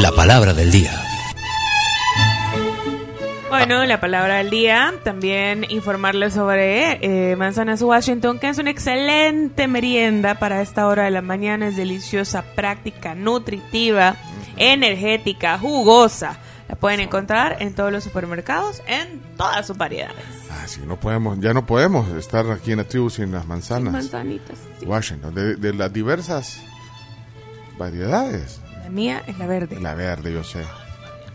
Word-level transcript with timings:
La 0.00 0.12
palabra 0.12 0.54
del 0.54 0.70
día. 0.70 0.92
Bueno, 3.48 3.84
la 3.84 3.98
palabra 4.00 4.36
del 4.36 4.50
día, 4.50 4.94
también 5.02 5.66
informarles 5.68 6.34
sobre 6.34 7.32
eh, 7.32 7.34
manzanas 7.34 7.82
Washington, 7.82 8.38
que 8.38 8.48
es 8.48 8.58
una 8.58 8.70
excelente 8.70 9.66
merienda 9.66 10.36
para 10.38 10.62
esta 10.62 10.86
hora 10.86 11.04
de 11.04 11.10
la 11.10 11.22
mañana, 11.22 11.66
es 11.66 11.76
deliciosa, 11.76 12.42
práctica, 12.54 13.16
nutritiva, 13.16 14.14
energética, 14.56 15.58
jugosa. 15.58 16.38
La 16.68 16.76
pueden 16.76 17.00
encontrar 17.00 17.56
en 17.60 17.74
todos 17.74 17.90
los 17.90 18.04
supermercados, 18.04 18.82
en 18.86 19.20
todas 19.36 19.66
sus 19.66 19.76
variedades. 19.76 20.24
Ah, 20.50 20.68
sí, 20.68 20.82
no 20.86 21.00
podemos, 21.00 21.40
ya 21.40 21.52
no 21.52 21.66
podemos 21.66 22.08
estar 22.10 22.48
aquí 22.52 22.70
en 22.70 22.78
la 22.78 22.84
tribu 22.84 23.10
sin 23.10 23.32
las 23.32 23.46
manzanas. 23.46 23.94
Manzanitas. 23.94 24.58
sí. 24.78 24.86
Washington, 24.86 25.34
de, 25.34 25.56
de 25.56 25.74
las 25.74 25.92
diversas 25.92 26.60
variedades. 27.78 28.60
La 28.88 28.94
mía 28.94 29.22
es 29.26 29.36
la 29.38 29.46
verde, 29.46 29.78
La 29.80 29.94
verde, 29.94 30.32
yo 30.32 30.42
sé. 30.42 30.64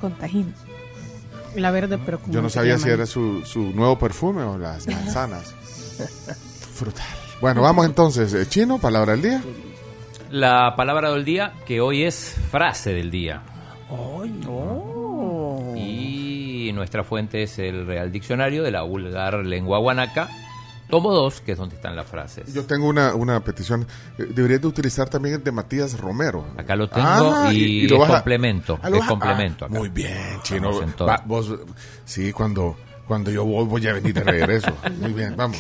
con 0.02 0.14
tajín. 0.18 0.56
La 1.56 1.70
verde, 1.70 2.00
pero 2.04 2.20
como 2.20 2.34
Yo 2.34 2.42
no 2.42 2.50
sabía 2.50 2.80
si 2.80 2.90
era 2.90 3.06
su, 3.06 3.44
su 3.46 3.62
nuevo 3.74 4.00
perfume 4.00 4.42
o 4.42 4.58
las 4.58 4.88
manzanas. 4.88 5.54
Frutal. 6.74 7.06
Bueno, 7.42 7.62
vamos 7.62 7.86
entonces. 7.86 8.34
Eh, 8.34 8.48
Chino, 8.50 8.80
palabra 8.80 9.12
del 9.12 9.22
día. 9.22 9.44
La 10.32 10.76
palabra 10.76 11.12
del 11.12 11.24
día, 11.24 11.54
que 11.68 11.80
hoy 11.80 12.04
es 12.06 12.36
frase 12.50 12.92
del 12.92 13.12
día. 13.12 13.44
Oh. 13.92 15.74
Y 15.78 16.72
nuestra 16.74 17.04
fuente 17.04 17.44
es 17.44 17.60
el 17.60 17.86
Real 17.86 18.12
Diccionario 18.12 18.64
de 18.64 18.72
la 18.72 18.82
vulgar 18.82 19.36
lengua 19.46 19.78
guanaca, 19.78 20.28
tomo 20.90 21.12
2, 21.12 21.42
que 21.42 21.54
es 21.54 21.58
donde 21.58 21.76
están 21.76 21.96
las 21.96 22.06
frases. 22.08 22.54
Yo 22.54 22.66
tengo 22.66 22.88
una, 22.88 23.16
una 23.16 23.40
petición. 23.40 23.88
Eh, 24.18 24.28
Deberías 24.30 24.62
de 24.62 24.68
utilizar 24.68 25.10
también 25.10 25.36
el 25.36 25.44
de 25.44 25.52
Matías 25.52 26.00
Romero. 26.00 26.46
Acá 26.58 26.76
lo 26.76 26.88
tengo 26.90 27.08
Ah, 27.08 27.52
y, 27.54 27.88
lo 27.88 27.96
es 27.96 28.02
vas 28.02 28.10
a- 28.10 28.14
complemento. 28.16 28.80
ah, 28.82 28.90
lo 28.90 28.98
es 28.98 29.06
complemento 29.06 29.66
ah, 29.66 29.68
acá. 29.70 29.78
muy 29.80 29.90
bien, 29.90 30.40
Chino. 30.44 30.72
Va, 31.08 31.22
vos, 31.26 31.52
sí, 32.06 32.32
cuando, 32.32 32.78
cuando 33.08 33.32
yo 33.32 33.44
voy, 33.46 33.66
voy 33.66 33.88
a 33.88 33.94
venir 33.94 34.14
de 34.14 34.24
regreso. 34.24 34.72
muy 35.00 35.14
bien, 35.14 35.36
vamos. 35.36 35.58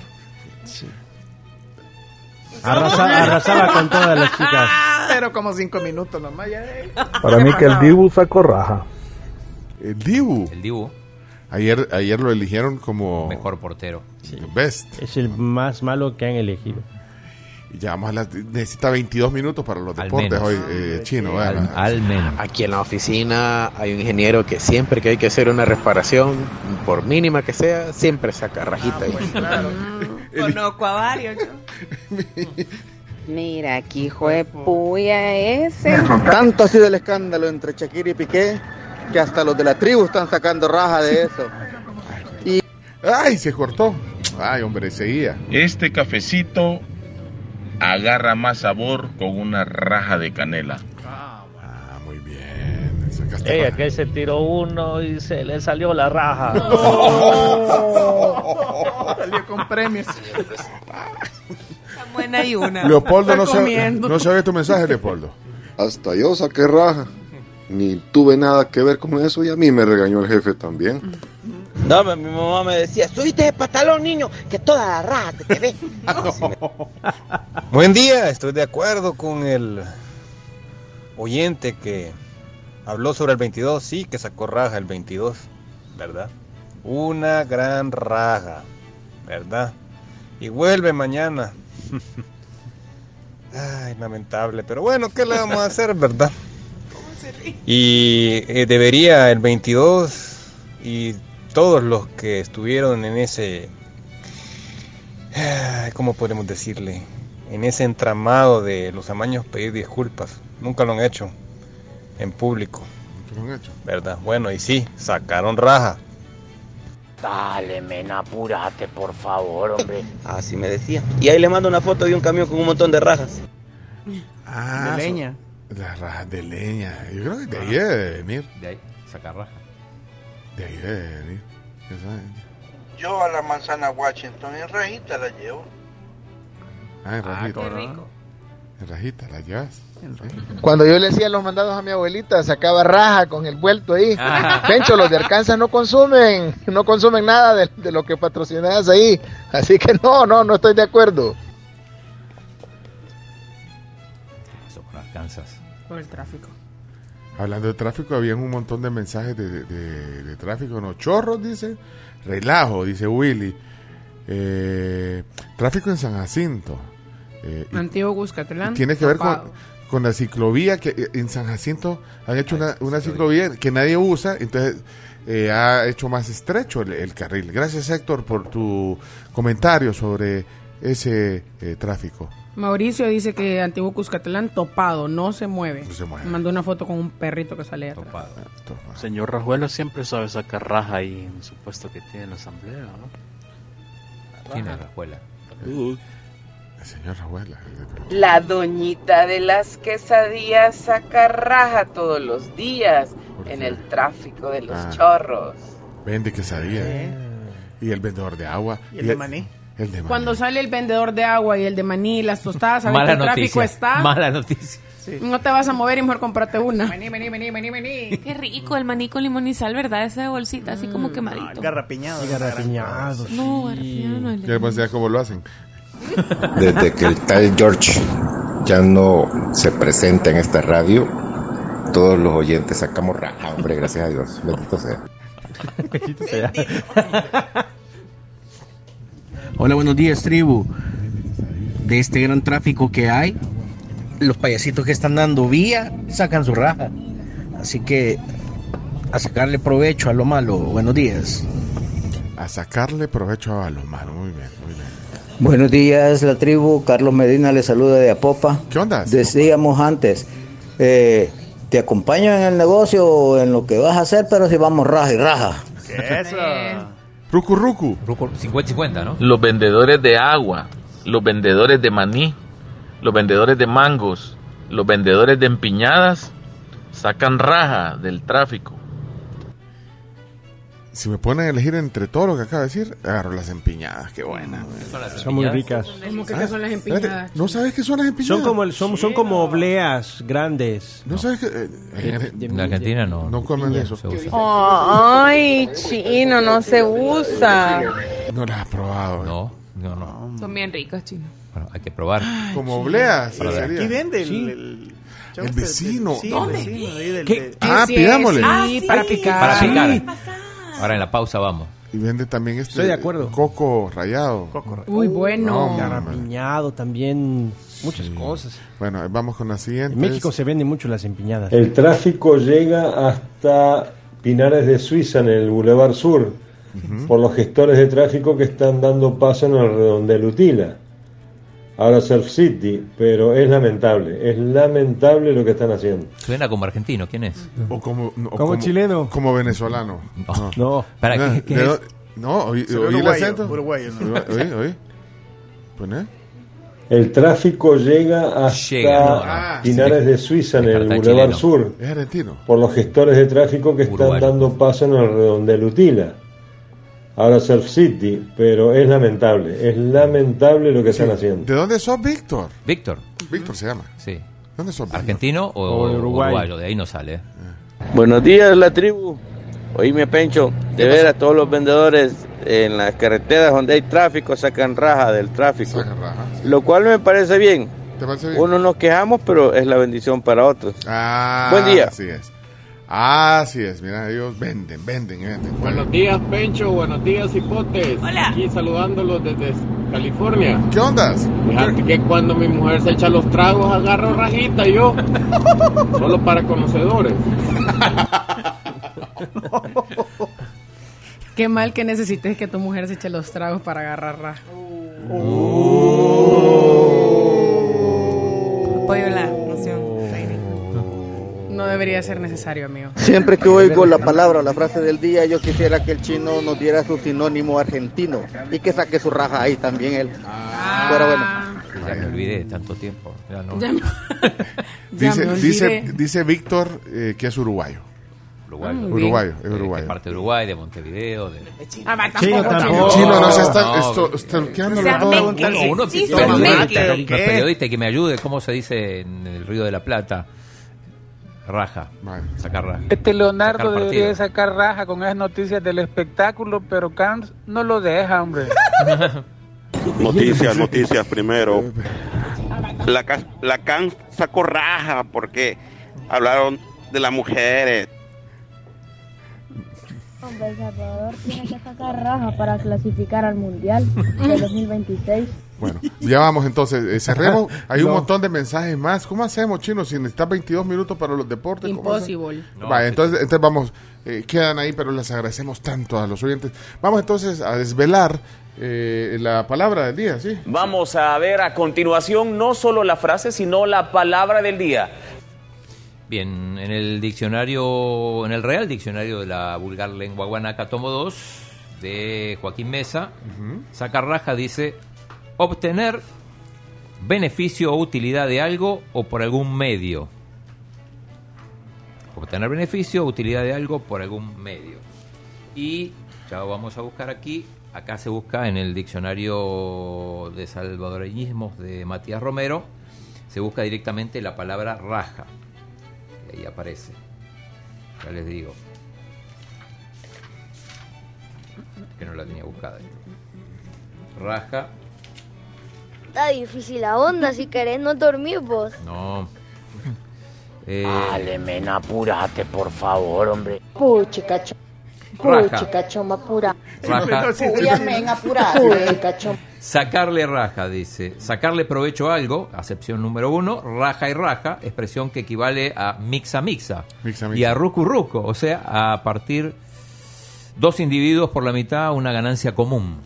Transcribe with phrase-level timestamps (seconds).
[2.63, 4.69] Arrasa- arrasaba con todas las chicas.
[5.09, 6.63] Pero como cinco minutos nomás ya.
[6.63, 6.91] eh.
[7.21, 8.83] Para mí que el Dibu sacó raja.
[9.81, 10.49] El Dibu.
[10.51, 10.91] El Dibu.
[11.51, 14.03] Ayer, ayer lo eligieron como Mejor portero.
[14.53, 15.01] best.
[15.01, 16.81] Es el más malo que han elegido.
[17.71, 21.39] Y ya vamos a la- necesita 22 minutos para los deportes hoy, eh, chino.
[21.39, 22.33] Al, al menos.
[22.39, 26.35] Aquí en la oficina hay un ingeniero que siempre que hay que hacer una reparación,
[26.85, 29.13] por mínima que sea, siempre saca rajita ahí.
[30.39, 31.37] Conozco a varios.
[31.37, 32.17] yo.
[33.27, 35.95] Mira, aquí hijo de puya ese.
[36.25, 38.59] Tanto ha sido el escándalo entre Shakira y Piqué
[39.13, 41.47] que hasta los de la tribu están sacando raja de eso.
[43.03, 43.93] ¡Ay, se cortó!
[44.39, 45.37] ¡Ay, hombre, seguía!
[45.51, 46.81] Este cafecito
[47.79, 50.79] agarra más sabor con una raja de canela.
[51.05, 51.43] Ah,
[52.05, 53.07] muy bien.
[53.11, 53.77] Sacaste Ella raja.
[53.77, 56.53] que se tiró uno y se le salió la raja.
[59.17, 60.07] Salió con premios.
[60.07, 62.87] Tan buena y una.
[62.87, 65.29] Leopoldo, no se, no oye tu mensaje, Leopoldo.
[65.77, 67.05] Hasta yo saqué raja.
[67.69, 71.01] Ni tuve nada que ver con eso y a mí me regañó el jefe también.
[71.89, 75.57] No, mi mamá me decía, subiste de pantalón, niño, que toda la raja que te
[75.57, 75.75] ve.
[77.71, 79.83] Buen día, estoy de acuerdo con el
[81.17, 82.11] oyente que
[82.85, 85.35] habló sobre el 22, sí, que sacó raja el 22,
[85.97, 86.29] ¿verdad?
[86.83, 88.61] Una gran raja,
[89.25, 89.73] ¿verdad?
[90.39, 91.53] Y vuelve mañana.
[93.51, 96.29] Ay, lamentable, pero bueno, ¿qué le vamos a hacer, verdad?
[97.65, 100.35] Y eh, debería el 22
[100.83, 101.15] y
[101.53, 103.69] todos los que estuvieron en ese,
[105.93, 107.01] ¿cómo podemos decirle?
[107.51, 110.37] En ese entramado de los amaños pedir disculpas.
[110.61, 111.31] Nunca lo han hecho
[112.19, 112.81] en público,
[113.29, 113.71] ¿Qué lo han hecho?
[113.85, 114.17] ¿verdad?
[114.23, 115.97] Bueno, y sí, sacaron raja.
[117.21, 120.03] Dale, men, apúrate, por favor, hombre.
[120.25, 121.01] Así me decía.
[121.19, 123.41] Y ahí le mando una foto de un camión con un montón de rajas.
[124.45, 125.35] Ah, De son- leña.
[125.69, 127.07] Las rajas de leña.
[127.13, 128.49] Yo creo que de ahí debe venir.
[128.61, 128.79] De ahí,
[129.11, 129.51] sacar raja.
[130.59, 131.41] De ahí.
[131.87, 131.95] ¿Qué?
[132.97, 135.63] Yo a la manzana Washington en rajita la llevo.
[137.05, 137.61] Ah, en rajita.
[137.61, 138.07] Qué rico.
[138.81, 139.81] En rajita, la llevas.
[140.59, 144.17] Cuando yo le hacía los mandados a mi abuelita, sacaba raja con el vuelto ahí.
[144.67, 149.19] Pencho, los de Arkansas no consumen, no consumen nada de, de lo que patrocinas ahí.
[149.53, 151.35] Así que no, no, no estoy de acuerdo.
[154.69, 155.55] Eso con Arkansas.
[155.87, 156.49] Por el tráfico.
[157.39, 160.79] Hablando de tráfico, había un montón de mensajes de, de- de tráfico.
[160.79, 161.75] No, chorros, dice.
[162.25, 163.55] Relajo, dice Willy.
[164.27, 165.23] Eh,
[165.57, 166.77] tráfico en San Jacinto.
[167.43, 168.73] Eh, Antiguo Cuscatlán.
[168.73, 169.39] tiene que ver con,
[169.89, 173.95] con la ciclovía que eh, en San Jacinto han hecho una, una ciclovía que nadie
[173.95, 174.75] usa, entonces
[175.25, 177.51] eh, ha hecho más estrecho el, el carril.
[177.51, 178.99] Gracias Héctor por tu
[179.31, 180.45] comentario sobre
[180.81, 182.29] ese eh, tráfico.
[182.59, 185.85] Mauricio dice que Antiguo Cuscatlán topado, no se mueve.
[185.87, 186.29] No se mueve.
[186.29, 188.27] Mandó una foto con un perrito que sale atrás.
[188.95, 192.79] Señor Rajuelo siempre sabe sacar raja ahí en su puesto que tiene en la asamblea,
[192.81, 194.51] ¿no?
[194.51, 195.19] ¿Quién es Rajuela?
[195.65, 197.57] El señor Rajuela.
[198.09, 203.11] La doñita de las quesadillas saca raja todos los días
[203.47, 204.89] en el tráfico de los Ah.
[204.91, 205.55] chorros.
[206.05, 206.81] Vende quesadilla.
[206.83, 207.13] ¿eh?
[207.81, 208.79] Y el vendedor de agua.
[208.93, 209.47] Y el de maní.
[209.79, 210.07] El de maní.
[210.07, 213.11] Cuando sale el vendedor de agua y el de maní, las tostadas, a ver Mala
[213.11, 213.63] qué tráfico noticia.
[213.63, 213.99] está.
[213.99, 214.81] Mala noticia.
[215.21, 216.85] No te vas a mover y mejor comprate una.
[216.85, 218.17] Vení, vení, vení, vení, vení.
[218.17, 220.03] Qué rico el maní con limón y sal, ¿verdad?
[220.03, 221.61] Esa bolsita así como quemadito.
[221.61, 222.21] Garrapiñado.
[222.29, 223.25] Garrapiñado.
[223.31, 225.41] No, garrapiñado no es Ya pues, ya cómo lo hacen.
[226.59, 227.99] Desde que el tal George
[228.65, 231.07] ya no se presenta en esta radio,
[231.93, 234.39] todos los oyentes sacamos raja, hombre, gracias a Dios.
[234.43, 235.01] Bendito sea.
[239.57, 240.65] Hola, buenos días, tribu.
[241.85, 243.35] De este gran tráfico que hay,
[244.19, 246.89] los payasitos que están dando vía sacan su raja.
[247.59, 248.17] Así que
[249.11, 250.57] a sacarle provecho a lo malo.
[250.57, 251.43] Buenos días.
[252.37, 254.13] A sacarle provecho a lo malo.
[254.13, 254.87] Muy bien, muy bien.
[255.39, 256.83] Buenos días, la tribu.
[256.85, 258.59] Carlos Medina le saluda de Apopa.
[258.69, 259.03] ¿Qué onda?
[259.05, 260.27] Decíamos antes,
[260.77, 261.31] eh,
[261.69, 264.85] te acompaño en el negocio o en lo que vas a hacer, pero si vamos
[264.87, 265.63] raja y raja.
[265.87, 266.37] Eso.
[267.31, 267.97] Ruku Ruku.
[268.07, 269.15] 50-50, ¿no?
[269.19, 270.67] Los vendedores de agua,
[271.05, 272.33] los vendedores de maní,
[273.01, 274.35] los vendedores de mangos,
[274.69, 276.33] los vendedores de empiñadas
[276.91, 278.78] sacan raja del tráfico.
[280.99, 284.11] Si me ponen a elegir entre todo lo que acaba de decir, agarro las empiñadas.
[284.11, 284.65] Qué buena.
[285.15, 285.87] Son muy ricas.
[286.05, 286.71] ¿Cómo que qué son las?
[286.73, 288.37] Espérate, ¿No sabes qué son las empinadas?
[288.39, 291.03] Son como, el- son, son como obleas grandes.
[291.05, 291.45] ¿No sabes qué?
[291.47, 291.69] eh,
[292.41, 293.29] en- En Argentina no.
[293.29, 293.95] No comen eso.
[293.95, 294.29] se usa.
[294.33, 297.81] Ay, chino, no se usa.
[298.33, 299.23] No las has probado.
[299.23, 299.51] No,
[299.81, 300.37] no, no.
[300.37, 301.23] Son bien ricos, chino.
[301.53, 302.23] Bueno, hay que probar.
[302.53, 303.35] Como obleas.
[303.37, 303.59] Para ver.
[303.61, 303.79] sería.
[303.79, 304.35] Aquí vende el, Sí.
[304.49, 304.93] el,
[305.37, 306.15] El vecino.
[306.19, 306.59] Sí, ¿Dónde?
[306.59, 307.39] el vecino ahí del- ¿Qué?
[307.41, 308.41] de- Ah, Sí, pidámosle.
[308.43, 308.81] Ah, sí.
[308.81, 309.39] para picar.
[309.39, 310.03] Para picar.
[310.79, 311.67] Ahora en la pausa vamos.
[311.91, 313.31] Y vende también este Estoy de acuerdo.
[313.31, 314.47] coco rayado.
[314.51, 314.83] Coco.
[314.87, 315.69] Uy, bueno.
[315.71, 317.51] No, Garrapiñado también.
[317.83, 318.59] Muchas cosas.
[318.77, 319.93] Bueno, vamos con la siguiente.
[319.95, 321.51] En México se venden mucho las empinadas.
[321.51, 326.33] El tráfico llega hasta Pinares de Suiza, en el Boulevard Sur,
[327.07, 330.75] por los gestores de tráfico que están dando paso en el redondel Utila.
[331.81, 336.07] Ahora Surf City, pero es lamentable, es lamentable lo que están haciendo.
[336.17, 337.47] Suena como argentino, ¿quién es?
[337.69, 339.09] O como, no, o Como chileno.
[339.09, 340.01] Como venezolano.
[340.27, 340.51] No.
[340.57, 340.85] No.
[340.99, 341.41] ¿Para No, qué?
[341.43, 341.79] qué ¿de es?
[342.17, 343.45] No, oí, el uruguayo, acento.
[343.49, 344.13] uruguayo, ¿no?
[344.13, 344.75] Oí, oí.
[346.89, 349.61] El tráfico llega hasta Llega, no, no.
[349.63, 351.33] Pinares de Suiza, en el Boulevard.
[351.33, 352.35] Sur, Es argentino.
[352.47, 356.13] por los gestores de tráfico que están dando paso en el redondel Utila.
[357.19, 361.43] Ahora Surf City, pero es lamentable, es lamentable lo que están haciendo.
[361.45, 362.47] ¿De dónde sos, Víctor?
[362.65, 362.97] Víctor,
[363.29, 363.83] Víctor se llama.
[363.97, 364.19] sí.
[364.55, 364.87] ¿Dónde sos?
[364.87, 364.99] Víctor?
[365.01, 366.29] ¿Argentino o, O Uruguay.
[366.29, 366.55] uruguayo?
[366.57, 367.15] De ahí no sale.
[367.15, 367.19] ¿eh?
[367.93, 369.17] Buenos días, la tribu.
[369.75, 372.13] Oíme, Pencho, de veras, todos los vendedores
[372.45, 375.81] en las carreteras donde hay tráfico sacan raja del tráfico.
[375.81, 376.25] Saca raja.
[376.45, 377.67] Lo cual me parece bien.
[377.99, 378.41] ¿Te parece bien?
[378.41, 380.73] Uno nos quejamos, pero es la bendición para otros.
[380.87, 381.85] Ah, Buen día.
[381.89, 382.31] Así es.
[382.91, 383.83] Así es.
[383.83, 385.61] Mira, ellos venden, venden, venden.
[385.61, 386.71] Buenos días, Pencho.
[386.71, 388.01] Buenos días, Hipotes.
[388.01, 388.29] Hola.
[388.29, 389.53] Aquí saludándolos desde
[389.91, 390.59] California.
[390.71, 391.29] ¿Qué ondas?
[391.47, 394.95] Fíjate que cuando mi mujer se echa los tragos, agarro rajita yo.
[395.99, 397.13] Solo para conocedores.
[401.35, 404.41] Qué mal que necesites que tu mujer se eche los tragos para agarrar raja.
[408.89, 409.15] Noción.
[409.15, 409.38] No
[411.79, 412.91] debería ser necesario, amigo.
[412.95, 416.41] Siempre que oigo la palabra o la frase del día, yo quisiera que el chino
[416.41, 418.21] nos diera su sinónimo argentino
[418.51, 420.09] y que saque su raja ahí también él.
[420.89, 421.25] Pero bueno.
[421.87, 423.15] Ya me olvidé de tanto tiempo.
[423.29, 423.59] Ya no.
[423.59, 423.81] Ya me-
[424.91, 425.93] Dice, me dice, olvidé.
[425.93, 427.79] dice Víctor eh, que es uruguayo.
[428.47, 428.79] Uruguayo.
[428.87, 429.87] Uruguayo, es ¿De uruguayo.
[429.87, 431.39] parte de Uruguay, de Montevideo, de...
[431.85, 432.89] Ah, va, Chino tampoco, tampoco.
[432.89, 433.05] chino.
[433.05, 434.17] Chino no se está No, esto, no.
[434.17, 435.29] stalkeándolo O sea, todo.
[435.29, 438.17] uno periodista, que me ayude.
[438.17, 440.25] ¿Cómo se dice en el Río de la Plata?
[441.49, 441.89] Raja.
[442.03, 442.23] Vale.
[442.37, 442.83] Sacar raja.
[442.89, 447.81] Este Leonardo Sacar debería sacar raja con esas noticias del espectáculo, pero Cans no lo
[447.81, 448.45] deja, hombre.
[449.99, 451.63] Noticias, noticias primero.
[452.85, 453.05] La,
[453.41, 455.57] la CAN sacó raja porque
[456.09, 456.59] hablaron
[456.91, 457.87] de las mujeres.
[460.21, 465.29] Hombre, El Salvador tiene que sacar raja para clasificar al Mundial de 2026.
[465.59, 467.51] Bueno, ya vamos entonces, eh, cerremos.
[467.67, 469.05] Hay un montón de mensajes más.
[469.05, 469.83] ¿Cómo hacemos, chino?
[469.85, 471.69] Si necesitas 22 minutos para los deportes.
[471.69, 472.43] Imposible.
[472.57, 473.73] Vale, entonces, entonces vamos,
[474.05, 476.51] eh, quedan ahí, pero les agradecemos tanto a los oyentes.
[476.81, 478.19] Vamos entonces a desvelar
[478.57, 480.37] eh, la palabra del día, ¿sí?
[480.45, 484.89] Vamos a ver a continuación no solo la frase, sino la palabra del día.
[486.09, 491.15] Bien, en el diccionario, en el Real Diccionario de la Vulgar Lengua Guanaca, tomo 2,
[491.81, 493.11] de Joaquín Mesa,
[493.71, 494.75] sacar raja dice
[495.39, 496.01] obtener
[497.07, 500.09] beneficio o utilidad de algo o por algún medio.
[502.15, 504.77] Obtener beneficio o utilidad de algo por algún medio.
[505.55, 505.93] Y
[506.29, 507.45] ya vamos a buscar aquí.
[507.73, 512.65] Acá se busca en el diccionario de salvadoreñismos de Matías Romero.
[513.29, 515.25] Se busca directamente la palabra raja.
[516.33, 516.91] Ahí aparece.
[518.03, 518.53] Ya les digo.
[521.97, 522.79] Que no la tenía buscada.
[524.19, 524.67] Raja.
[526.19, 528.73] Está difícil la onda, si querés no dormir vos.
[528.85, 529.27] No.
[530.71, 533.59] Eh, Dale, men, apúrate, por favor, hombre.
[533.73, 534.61] Puchica, choma.
[535.17, 535.57] Raja.
[535.57, 536.55] Puchica, choma, apura.
[536.83, 537.33] Raja.
[537.33, 538.99] Puya, men, apurate.
[539.59, 541.15] Sacarle raja, dice.
[541.17, 543.61] Sacarle provecho a algo, acepción número uno.
[543.61, 546.83] Raja y raja, expresión que equivale a mixa mixa.
[547.03, 547.49] Mixa, Y mixa.
[547.49, 548.61] a rucu ruco, o sea,
[548.93, 549.55] a partir
[550.55, 552.99] dos individuos por la mitad, una ganancia común.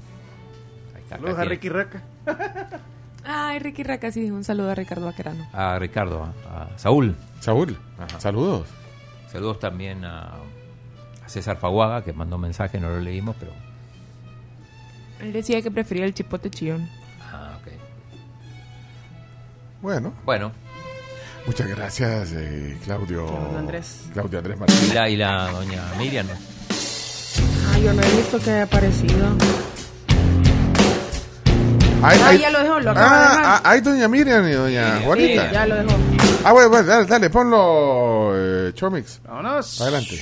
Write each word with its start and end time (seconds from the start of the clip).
Ahí 0.96 1.02
está, 1.04 1.16
Saludos 1.16 1.40
a. 1.40 1.46
Ricky 1.46 1.70
Raca. 1.70 2.02
Ay, 3.26 3.60
Ricky 3.60 3.84
Raca, 3.84 4.12
sí, 4.12 4.30
un 4.32 4.44
saludo 4.44 4.72
a 4.72 4.76
Ricardo 4.76 5.06
Vaquerano. 5.06 5.48
A 5.54 5.80
Ricardo, 5.80 6.24
a, 6.50 6.64
a 6.74 6.78
Saúl. 6.78 7.16
Saúl, 7.40 7.78
Ajá. 7.98 8.20
saludos. 8.20 8.68
Saludos 9.32 9.60
también 9.60 10.04
a, 10.06 10.34
a 11.26 11.30
César 11.30 11.58
Faguaga, 11.58 12.04
que 12.04 12.12
mandó 12.14 12.36
un 12.36 12.42
mensaje, 12.44 12.80
no 12.80 12.90
lo 12.90 13.00
leímos, 13.00 13.36
pero... 13.40 13.52
Él 15.22 15.32
decía 15.32 15.62
que 15.62 15.72
prefería 15.72 16.04
el 16.06 16.14
chipote 16.14 16.50
chillón. 16.50 16.90
Ah, 17.32 17.58
ok. 17.62 17.72
Bueno, 19.82 20.14
Bueno, 20.26 20.52
muchas 21.48 21.68
gracias, 21.70 22.34
eh, 22.34 22.78
Claudio. 22.84 23.26
Claudio 23.26 23.58
Andrés. 23.58 24.02
Claudio 24.14 24.40
Andrés 24.40 24.58
y 24.58 24.60
Martínez. 24.60 24.94
la, 24.94 25.10
y 25.10 25.16
la 25.18 25.50
doña 25.52 25.82
Miriam, 25.98 26.28
¿no? 26.28 26.34
Ah, 27.74 27.80
yo 27.80 27.94
no 27.94 28.02
he 28.02 28.16
visto 28.18 28.38
que 28.40 28.52
haya 28.52 28.64
aparecido. 28.64 29.28
Ay, 32.06 32.20
Ah, 32.22 32.28
ay- 32.30 32.40
ya 32.40 32.50
lo 32.50 32.60
dejó, 32.64 32.80
lo 32.82 32.92
acaba 32.92 33.10
de 33.20 33.26
Ah, 33.26 33.38
dejar. 33.38 33.62
ah, 33.64 33.82
doña 33.82 34.08
Miriam 34.10 34.48
y 34.48 34.52
doña 34.52 35.00
Juanita. 35.06 35.48
Sí, 35.48 35.54
ya 35.54 35.66
lo 35.66 35.76
dejó. 35.76 35.90
Ah, 36.44 36.52
bueno, 36.52 36.70
bueno, 36.70 36.88
dale, 36.88 37.06
dale, 37.06 37.30
ponlo, 37.30 38.32
eh, 38.36 38.72
Chomix. 38.74 39.22
Vámonos. 39.26 39.80
Adelante. 39.82 40.22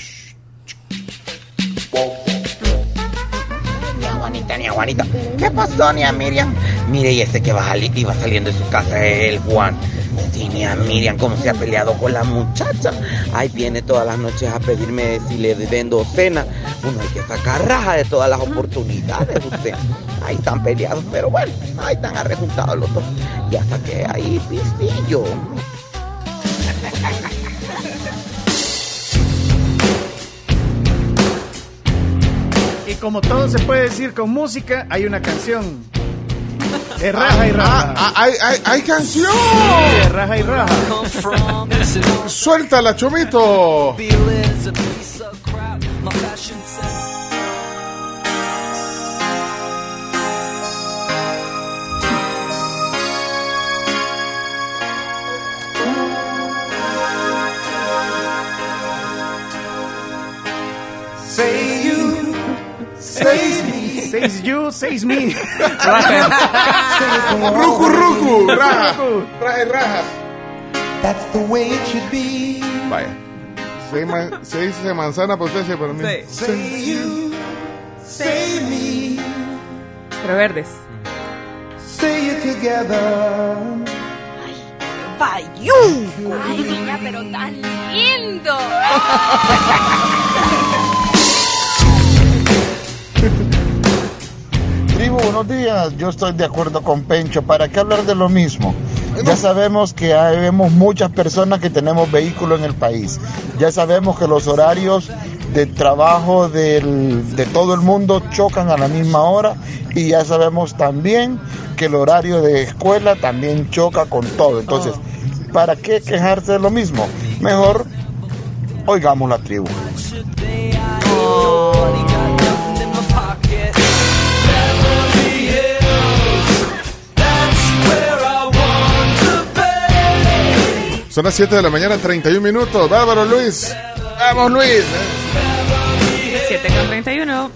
Ni 4.00 4.05
a 4.05 4.11
Juanita, 4.13 4.57
ni 4.57 4.67
a 4.67 4.71
Juanita. 4.71 5.05
¿Qué 5.38 5.50
pasó, 5.51 5.91
ni 5.93 6.03
a 6.03 6.11
Miriam? 6.11 6.53
Mire, 6.91 7.13
y 7.13 7.21
ese 7.21 7.41
que 7.41 7.53
va 7.53 7.77
iba 7.77 8.13
saliendo 8.13 8.51
de 8.51 8.57
su 8.57 8.67
casa 8.69 9.05
es 9.05 9.33
el 9.33 9.39
Juan. 9.39 9.77
Ni 10.53 10.65
a 10.65 10.75
Miriam, 10.75 11.17
cómo 11.17 11.38
se 11.38 11.50
ha 11.50 11.53
peleado 11.53 11.93
con 11.93 12.12
la 12.12 12.24
muchacha. 12.24 12.91
Ahí 13.33 13.48
viene 13.53 13.81
todas 13.81 14.05
las 14.05 14.17
noches 14.17 14.51
a 14.51 14.60
pedirme 14.60 15.19
si 15.29 15.38
le 15.38 15.53
vendo 15.53 16.03
cena. 16.03 16.45
Uno 16.83 17.00
hay 17.00 17.07
que 17.10 17.21
sacar 17.21 17.65
raja 17.65 17.93
de 17.93 18.03
todas 18.03 18.29
las 18.29 18.41
oportunidades, 18.41 19.38
usted. 19.45 19.74
Ahí 20.25 20.36
están 20.36 20.62
peleados, 20.62 21.03
pero 21.12 21.29
bueno, 21.29 21.51
ahí 21.81 21.95
están 21.95 22.17
arrejuntados 22.17 22.77
los 22.77 22.93
dos. 22.93 23.03
Y 23.51 23.55
hasta 23.55 23.77
que 23.83 24.05
ahí 24.10 24.41
pistillo. 24.50 25.24
Y 32.88 32.93
como 32.95 33.21
todo 33.21 33.48
se 33.48 33.60
puede 33.60 33.83
decir 33.83 34.13
con 34.13 34.29
música, 34.31 34.88
hay 34.89 35.05
una 35.05 35.21
canción. 35.21 35.90
De 37.01 37.12
raja 37.12 37.48
y 37.48 37.51
raja. 37.51 37.93
Ah, 37.98 38.13
hay, 38.15 38.34
hay, 38.39 38.62
hay 38.63 38.81
canción. 38.84 39.31
Sí, 39.31 39.96
de 40.03 40.10
raja 40.10 40.38
y 40.38 40.43
raja. 40.43 40.75
Suéltala, 42.27 42.96
Chomito. 42.96 43.96
Say 63.23 63.61
me. 63.71 64.01
Says 64.01 64.41
you, 64.41 64.71
says 64.71 65.05
me. 65.05 65.33
Ruku, 67.59 67.87
ruku, 67.89 68.47
raja. 68.57 68.93
Raja 69.41 69.65
raja. 69.71 70.03
That's 71.01 71.25
the 71.33 71.39
way 71.41 71.69
it 71.69 71.87
should 71.87 72.09
be. 72.11 72.59
Vaya. 72.89 73.09
Se, 73.89 74.05
ma- 74.05 74.43
se 74.43 74.67
dice 74.67 74.93
manzana 74.93 75.37
potencia 75.37 75.77
para 75.77 75.93
mí. 75.93 76.03
Say 76.27 76.83
you, 76.85 77.33
say 78.03 78.59
me. 78.69 79.19
Pero 80.21 80.35
verdes. 80.35 80.67
Say 81.79 82.29
it 82.29 82.41
together. 82.43 83.57
¡Bayunco! 85.19 86.33
Ay, 86.47 86.57
niña, 86.63 86.97
pero 87.03 87.21
tan 87.31 87.53
lindo. 87.93 88.57
buenos 95.23 95.47
días. 95.47 95.95
Yo 95.97 96.10
estoy 96.10 96.34
de 96.34 96.45
acuerdo 96.45 96.81
con 96.81 97.03
Pencho. 97.03 97.41
¿Para 97.41 97.67
qué 97.69 97.79
hablar 97.79 98.03
de 98.05 98.15
lo 98.15 98.29
mismo? 98.29 98.73
Ya 99.25 99.36
sabemos 99.36 99.93
que 99.93 100.13
hay 100.13 100.39
vemos 100.39 100.71
muchas 100.71 101.12
personas 101.12 101.60
que 101.60 101.69
tenemos 101.69 102.10
vehículos 102.12 102.60
en 102.60 102.65
el 102.65 102.73
país. 102.73 103.19
Ya 103.60 103.71
sabemos 103.71 104.17
que 104.17 104.27
los 104.27 104.47
horarios 104.47 105.10
de 105.53 105.65
trabajo 105.65 106.47
del- 106.47 107.36
de 107.36 107.45
todo 107.45 107.73
el 107.73 107.81
mundo 107.81 108.21
chocan 108.31 108.69
a 108.71 108.77
la 108.77 108.88
misma 108.88 109.21
hora 109.23 109.55
y 109.93 110.07
ya 110.10 110.23
sabemos 110.23 110.75
también 110.77 111.39
que 111.75 111.86
el 111.86 111.95
horario 111.95 112.41
de 112.41 112.63
escuela 112.63 113.15
también 113.15 113.69
choca 113.69 114.05
con 114.05 114.25
todo. 114.38 114.62
Entonces, 114.62 114.93
¿para 115.51 115.75
qué 115.75 116.01
quejarse 116.01 116.53
de 116.53 116.60
lo 116.60 116.69
mismo? 116.69 117.05
Mejor 117.41 117.86
oigamos 118.86 119.29
la 119.29 119.39
tribu. 119.39 119.67
Son 131.12 131.26
las 131.26 131.34
7 131.34 131.56
de 131.58 131.62
la 131.62 131.69
mañana, 131.69 131.97
31 131.97 132.39
minutos. 132.39 132.89
Bárbaro 132.89 133.26
Luis. 133.26 133.76
Vamos, 134.17 134.50
Luis. 134.52 134.82
7 136.47 136.67
con 136.74 136.88
31. 136.88 137.52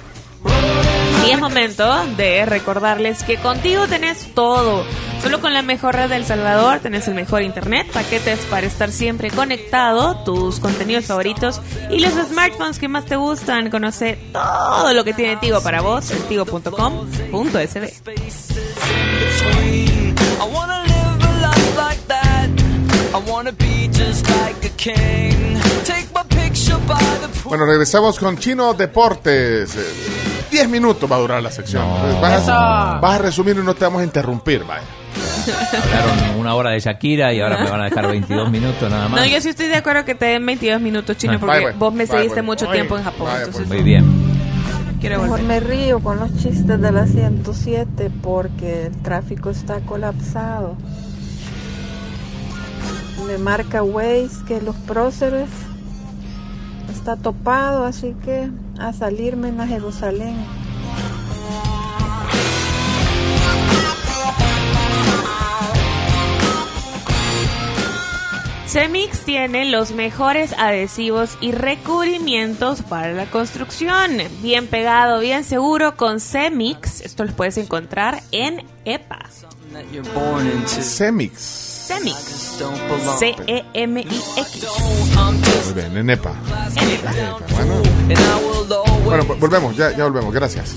Y 1.25 1.31
es 1.31 1.39
momento 1.39 2.05
de 2.17 2.45
recordarles 2.45 3.23
que 3.23 3.37
contigo 3.37 3.87
tenés 3.87 4.33
todo. 4.35 4.83
Solo 5.23 5.39
con 5.39 5.53
la 5.53 5.61
mejor 5.61 5.95
red 5.95 6.09
del 6.09 6.25
Salvador 6.25 6.79
tenés 6.79 7.07
el 7.07 7.15
mejor 7.15 7.43
internet, 7.43 7.87
paquetes 7.93 8.39
para 8.49 8.67
estar 8.67 8.91
siempre 8.91 9.31
conectado, 9.31 10.17
tus 10.25 10.59
contenidos 10.59 11.05
favoritos 11.05 11.61
y 11.89 11.99
los 11.99 12.11
smartphones 12.13 12.77
que 12.77 12.89
más 12.89 13.05
te 13.05 13.15
gustan. 13.15 13.69
Conoce 13.69 14.19
todo 14.33 14.93
lo 14.93 15.05
que 15.05 15.13
tiene 15.13 15.37
Tigo 15.37 15.61
para 15.61 15.79
vos 15.81 16.11
en 16.11 16.21
tigo.com.sb. 16.23 17.93
Bueno, 27.45 27.65
regresamos 27.65 28.19
con 28.19 28.37
Chino 28.37 28.73
Deportes. 28.73 29.75
Eh, 29.75 29.79
10 30.51 30.69
minutos 30.69 31.09
va 31.11 31.15
a 31.15 31.19
durar 31.19 31.43
la 31.43 31.51
sección. 31.51 31.83
Entonces, 31.83 32.21
Vas, 32.21 32.45
a, 32.49 32.99
vas 33.01 33.15
a 33.15 33.17
resumir 33.19 33.55
y 33.57 33.63
no 33.63 33.73
te 33.73 33.85
vamos 33.85 34.01
a 34.01 34.03
interrumpir, 34.03 34.63
vaya. 34.65 34.83
Hablaron 35.93 36.39
una 36.39 36.55
hora 36.55 36.71
de 36.71 36.79
Shakira 36.79 37.31
y 37.33 37.39
ahora 37.41 37.59
me 37.63 37.69
van 37.69 37.81
a 37.81 37.85
dejar 37.85 38.07
22 38.07 38.49
minutos 38.51 38.89
nada 38.89 39.07
más. 39.07 39.21
No, 39.21 39.25
yo 39.27 39.39
sí 39.41 39.49
estoy 39.49 39.67
de 39.67 39.75
acuerdo 39.75 40.03
que 40.03 40.15
te 40.15 40.25
den 40.25 40.45
22 40.45 40.81
minutos, 40.81 41.15
Chino, 41.17 41.33
Ah. 41.35 41.39
porque 41.39 41.61
pues. 41.61 41.77
vos 41.79 41.93
me 41.93 42.05
Vaya, 42.05 42.17
seguiste 42.17 42.35
pues. 42.43 42.45
mucho 42.45 42.67
tiempo 42.71 42.97
en 42.97 43.03
Japón. 43.03 43.27
vaya, 43.27 43.45
entonces 43.45 43.67
Muy 43.67 43.83
bien. 43.83 44.05
quiero 44.99 45.21
Mejor 45.21 45.41
volver. 45.41 45.61
me 45.61 45.75
río 45.75 45.99
con 45.99 46.19
los 46.19 46.35
chistes 46.37 46.79
de 46.81 46.91
la 46.91 47.05
107 47.05 48.09
porque 48.23 48.87
el 48.87 48.97
tráfico 49.03 49.51
está 49.51 49.79
colapsado. 49.81 50.75
Me 53.27 53.37
marca 53.37 53.83
Waze 53.83 54.43
que 54.47 54.61
los 54.61 54.75
próceres 54.75 55.49
está 56.93 57.15
topado, 57.15 57.83
así 57.85 58.15
que 58.23 58.49
a 58.79 58.93
salirme 58.93 59.49
en 59.49 59.57
la 59.57 59.67
Jerusalén. 59.67 60.35
Cemix 68.75 69.21
tiene 69.21 69.71
los 69.71 69.91
mejores 69.91 70.51
adhesivos 70.57 71.37
y 71.39 71.53
recubrimientos 71.53 72.81
para 72.81 73.13
la 73.13 73.25
construcción. 73.31 74.17
Bien 74.41 74.67
pegado, 74.67 75.21
bien 75.21 75.45
seguro 75.45 75.95
con 75.95 76.19
Cemix. 76.19 76.99
Esto 76.99 77.23
los 77.23 77.33
puedes 77.33 77.57
encontrar 77.57 78.21
en 78.31 78.65
EPA. 78.83 79.29
Cemix. 80.67 81.64
Cemix. 81.85 82.57
E 82.59 83.17
C-E-M-I-X. 83.19 84.65
Muy 85.65 85.73
bien, 85.73 85.97
en 85.97 86.09
EPA. 86.09 86.33
Bueno, 87.51 87.75
bueno 89.03 89.23
vo- 89.25 89.39
volvemos, 89.39 89.75
ya, 89.77 89.91
ya 89.95 90.03
volvemos. 90.05 90.33
Gracias. 90.33 90.75